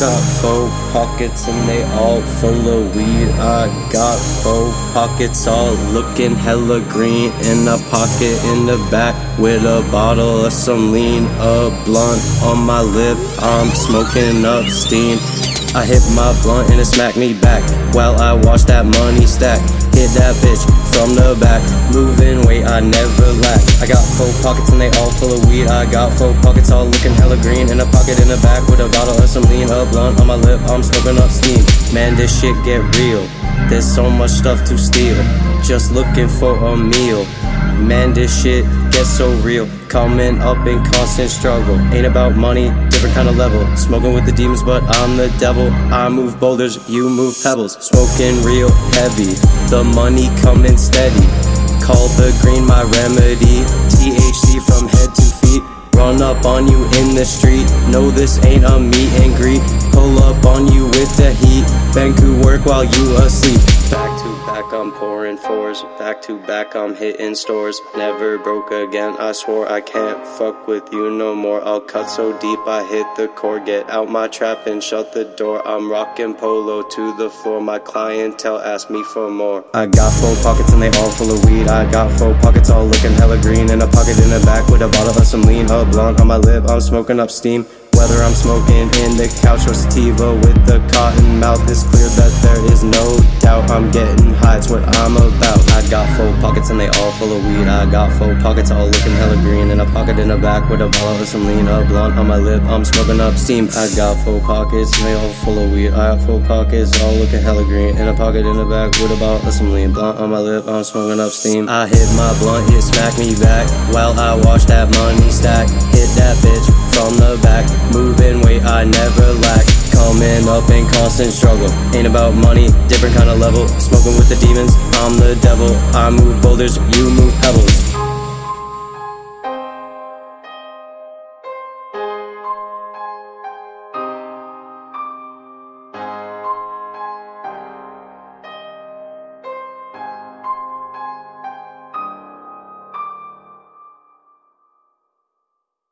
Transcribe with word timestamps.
Got 0.00 0.20
four 0.40 0.68
pockets 0.92 1.46
and 1.46 1.68
they 1.68 1.84
all 1.84 2.20
full 2.20 2.68
of 2.68 2.96
weed. 2.96 3.28
I 3.38 3.68
got 3.92 4.18
four 4.42 4.72
pockets 4.92 5.46
all 5.46 5.72
looking 5.92 6.34
hella 6.34 6.80
green. 6.80 7.30
In 7.44 7.68
a 7.68 7.78
pocket 7.90 8.36
in 8.46 8.66
the 8.66 8.76
back 8.90 9.14
with 9.38 9.62
a 9.62 9.88
bottle 9.92 10.46
of 10.46 10.52
some 10.52 10.90
lean. 10.90 11.26
A 11.38 11.70
blunt 11.84 12.20
on 12.42 12.58
my 12.66 12.82
lip, 12.82 13.16
I'm 13.38 13.70
smoking 13.70 14.44
up 14.44 14.66
steam. 14.66 15.20
I 15.74 15.84
hit 15.84 16.06
my 16.14 16.30
blunt 16.42 16.70
and 16.70 16.78
it 16.78 16.86
smacked 16.86 17.16
me 17.16 17.34
back 17.34 17.66
while 17.94 18.14
I 18.22 18.32
watch 18.32 18.62
that 18.70 18.86
money 18.86 19.26
stack. 19.26 19.58
Hit 19.90 20.06
that 20.14 20.38
bitch 20.38 20.62
from 20.94 21.18
the 21.18 21.34
back, 21.42 21.58
moving 21.90 22.46
weight, 22.46 22.62
I 22.62 22.78
never 22.78 23.26
lack. 23.42 23.58
I 23.82 23.86
got 23.90 23.98
four 24.14 24.30
pockets 24.38 24.70
and 24.70 24.80
they 24.80 24.86
all 25.02 25.10
full 25.10 25.34
of 25.34 25.42
weed. 25.50 25.66
I 25.66 25.90
got 25.90 26.14
four 26.14 26.32
pockets 26.46 26.70
all 26.70 26.86
looking 26.86 27.10
hella 27.18 27.34
green. 27.42 27.70
In 27.74 27.82
a 27.82 27.86
pocket 27.90 28.22
in 28.22 28.30
the 28.30 28.38
back 28.38 28.62
with 28.70 28.78
a 28.78 28.88
bottle 28.88 29.18
of 29.18 29.28
some 29.28 29.42
lean. 29.50 29.66
A 29.66 29.82
blunt 29.90 30.20
on 30.20 30.28
my 30.28 30.38
lip, 30.38 30.62
I'm 30.70 30.82
smoking 30.82 31.18
up 31.18 31.30
steam. 31.30 31.66
Man, 31.92 32.14
this 32.14 32.30
shit 32.30 32.54
get 32.64 32.78
real. 32.94 33.26
There's 33.66 33.86
so 33.86 34.08
much 34.08 34.30
stuff 34.30 34.62
to 34.70 34.78
steal. 34.78 35.18
Just 35.66 35.90
looking 35.90 36.28
for 36.28 36.54
a 36.54 36.76
meal. 36.76 37.26
Man, 37.82 38.14
this 38.14 38.30
shit 38.30 38.62
gets 38.94 39.10
so 39.10 39.34
real. 39.42 39.66
Coming 39.88 40.38
up 40.38 40.66
in 40.70 40.78
constant 40.94 41.30
struggle. 41.30 41.74
Ain't 41.90 42.06
about 42.06 42.36
money, 42.36 42.70
different 43.04 43.14
kind 43.14 43.28
of 43.28 43.36
level. 43.36 43.76
Smoking 43.76 44.14
with 44.14 44.24
the 44.24 44.32
demons, 44.32 44.62
but 44.62 44.82
I'm 44.96 45.16
the 45.16 45.28
devil. 45.38 45.68
I 45.92 46.08
move 46.08 46.40
boulders, 46.40 46.88
you 46.88 47.10
move 47.10 47.36
pebbles. 47.42 47.76
Smoking 47.84 48.42
real 48.42 48.70
heavy. 48.96 49.36
The 49.68 49.84
money 49.84 50.28
coming 50.40 50.78
steady. 50.78 51.26
Call 51.84 52.08
the 52.16 52.32
green 52.40 52.64
my 52.64 52.80
remedy. 52.80 53.60
THC 53.92 54.56
from 54.64 54.88
head 54.88 55.12
to 55.14 55.26
feet. 55.44 55.62
Run 55.94 56.22
up 56.22 56.46
on 56.46 56.66
you 56.66 56.84
in 56.96 57.14
the 57.14 57.24
street. 57.24 57.68
No, 57.92 58.10
this 58.10 58.42
ain't 58.44 58.64
a 58.64 58.80
meet 58.80 59.12
and 59.20 59.36
greet. 59.36 59.60
Pull 59.92 60.22
up 60.22 60.44
on 60.46 60.72
you 60.72 60.86
with 60.86 61.12
the 61.16 61.32
heat. 61.44 61.64
Bencu 61.92 62.42
work 62.42 62.64
while 62.64 62.84
you 62.84 63.16
asleep. 63.18 63.60
Back 63.90 64.23
back, 64.64 64.72
I'm 64.74 64.92
pouring 64.92 65.36
fours. 65.36 65.82
Back 65.98 66.22
to 66.22 66.38
back, 66.38 66.74
I'm 66.74 66.94
hitting 66.94 67.34
stores. 67.34 67.80
Never 67.96 68.38
broke 68.38 68.70
again, 68.70 69.16
I 69.18 69.32
swore 69.32 69.70
I 69.70 69.80
can't 69.80 70.26
fuck 70.38 70.66
with 70.66 70.84
you 70.92 71.10
no 71.10 71.34
more. 71.34 71.62
I'll 71.64 71.80
cut 71.80 72.06
so 72.06 72.36
deep, 72.38 72.60
I 72.66 72.86
hit 72.88 73.06
the 73.16 73.28
core. 73.28 73.60
Get 73.60 73.88
out 73.90 74.08
my 74.08 74.28
trap 74.28 74.66
and 74.66 74.82
shut 74.82 75.12
the 75.12 75.24
door. 75.24 75.66
I'm 75.66 75.90
rocking 75.90 76.34
polo 76.34 76.82
to 76.82 77.16
the 77.16 77.30
floor. 77.30 77.60
My 77.60 77.78
clientele 77.78 78.58
ask 78.58 78.90
me 78.90 79.02
for 79.02 79.30
more. 79.30 79.64
I 79.74 79.86
got 79.86 80.12
four 80.12 80.34
pockets 80.42 80.72
and 80.72 80.82
they 80.82 80.90
all 80.98 81.10
full 81.10 81.32
of 81.32 81.44
weed. 81.44 81.68
I 81.68 81.90
got 81.90 82.16
four 82.18 82.34
pockets 82.34 82.70
all 82.70 82.86
looking 82.86 83.12
hella 83.12 83.40
green. 83.40 83.70
In 83.70 83.82
a 83.82 83.86
pocket 83.86 84.18
in 84.18 84.30
the 84.30 84.42
back 84.44 84.68
with 84.68 84.82
a 84.82 84.88
bottle 84.88 85.16
of 85.18 85.26
some 85.26 85.42
lean. 85.42 85.66
A 85.70 85.84
blunt 85.84 86.20
on 86.20 86.26
my 86.26 86.36
lip, 86.36 86.64
I'm 86.68 86.80
smoking 86.80 87.20
up 87.20 87.30
steam. 87.30 87.66
I'm 88.10 88.34
smoking 88.34 88.90
indica 89.00 89.54
or 89.54 89.72
sativa 89.72 90.34
with 90.34 90.66
the 90.66 90.76
cotton 90.92 91.40
mouth, 91.40 91.62
it's 91.70 91.84
clear 91.84 92.08
that 92.20 92.32
there 92.42 92.60
is 92.72 92.84
no 92.84 93.16
doubt 93.40 93.70
I'm 93.70 93.90
getting 93.90 94.34
high. 94.34 94.58
It's 94.58 94.68
what 94.68 94.82
I'm 95.00 95.16
about. 95.16 95.60
I 95.72 95.80
got 95.88 96.04
four 96.16 96.28
pockets 96.40 96.70
and 96.70 96.78
they 96.78 96.88
all 96.88 97.12
full 97.12 97.32
of 97.32 97.44
weed. 97.46 97.66
I 97.66 97.90
got 97.90 98.12
four 98.18 98.34
pockets 98.36 98.70
all 98.70 98.86
looking 98.86 99.12
hella 99.12 99.36
green. 99.40 99.70
In 99.70 99.80
a 99.80 99.86
pocket 99.86 100.18
in 100.18 100.28
the 100.28 100.36
back 100.36 100.68
with 100.68 100.80
a 100.80 100.88
ball 100.88 101.16
of 101.16 101.26
some 101.26 101.46
lean. 101.46 101.66
A 101.66 101.84
blunt 101.84 102.18
on 102.18 102.26
my 102.26 102.36
lip, 102.36 102.62
I'm 102.64 102.84
smoking 102.84 103.20
up 103.20 103.34
steam. 103.34 103.68
I 103.72 103.88
got 103.96 104.22
four 104.24 104.40
pockets 104.40 104.92
and 104.98 105.06
they 105.06 105.14
all 105.14 105.32
full 105.44 105.58
of 105.58 105.72
weed. 105.72 105.92
I 105.92 106.16
got 106.16 106.26
four 106.26 106.40
pockets 106.40 106.92
all 107.02 107.14
looking 107.14 107.40
hella 107.40 107.64
green. 107.64 107.96
In 107.96 108.08
a 108.08 108.14
pocket 108.14 108.44
in 108.44 108.56
the 108.56 108.66
back 108.66 108.92
with 109.00 109.12
a 109.12 109.16
ball 109.16 109.36
of 109.36 109.52
some 109.52 109.72
lean. 109.72 109.92
Blunt 109.92 110.18
on 110.18 110.30
my 110.30 110.40
lip, 110.40 110.66
I'm 110.68 110.84
smoking 110.84 111.20
up 111.20 111.32
steam. 111.32 111.68
I 111.68 111.86
hit 111.86 112.08
my 112.16 112.36
blunt, 112.38 112.68
it 112.72 112.82
smacked 112.82 113.18
me 113.18 113.34
back 113.40 113.68
while 113.94 114.18
I 114.18 114.34
watch 114.34 114.64
that 114.66 114.90
money 114.92 115.30
stack. 115.30 115.68
Hit 115.94 116.10
that 116.20 116.36
bitch 116.42 116.53
from 117.04 117.16
the 117.18 117.38
back. 117.42 117.68
Moving 117.92 118.40
weight, 118.40 118.62
I 118.64 118.84
never 118.84 119.32
lack. 119.44 119.66
Coming 119.92 120.48
up 120.48 120.68
in 120.70 120.88
constant 120.88 121.32
struggle. 121.32 121.70
Ain't 121.94 122.06
about 122.06 122.34
money, 122.34 122.68
different 122.88 123.14
kind 123.14 123.28
of 123.28 123.38
level. 123.38 123.68
Smoking 123.78 124.16
with 124.16 124.28
the 124.28 124.36
demons, 124.40 124.72
I'm 125.04 125.18
the 125.18 125.38
devil. 125.42 125.70
I 125.94 126.10
move 126.10 126.40
boulders, 126.40 126.78
you 126.96 127.10
move 127.10 127.34
pebbles. 127.42 127.93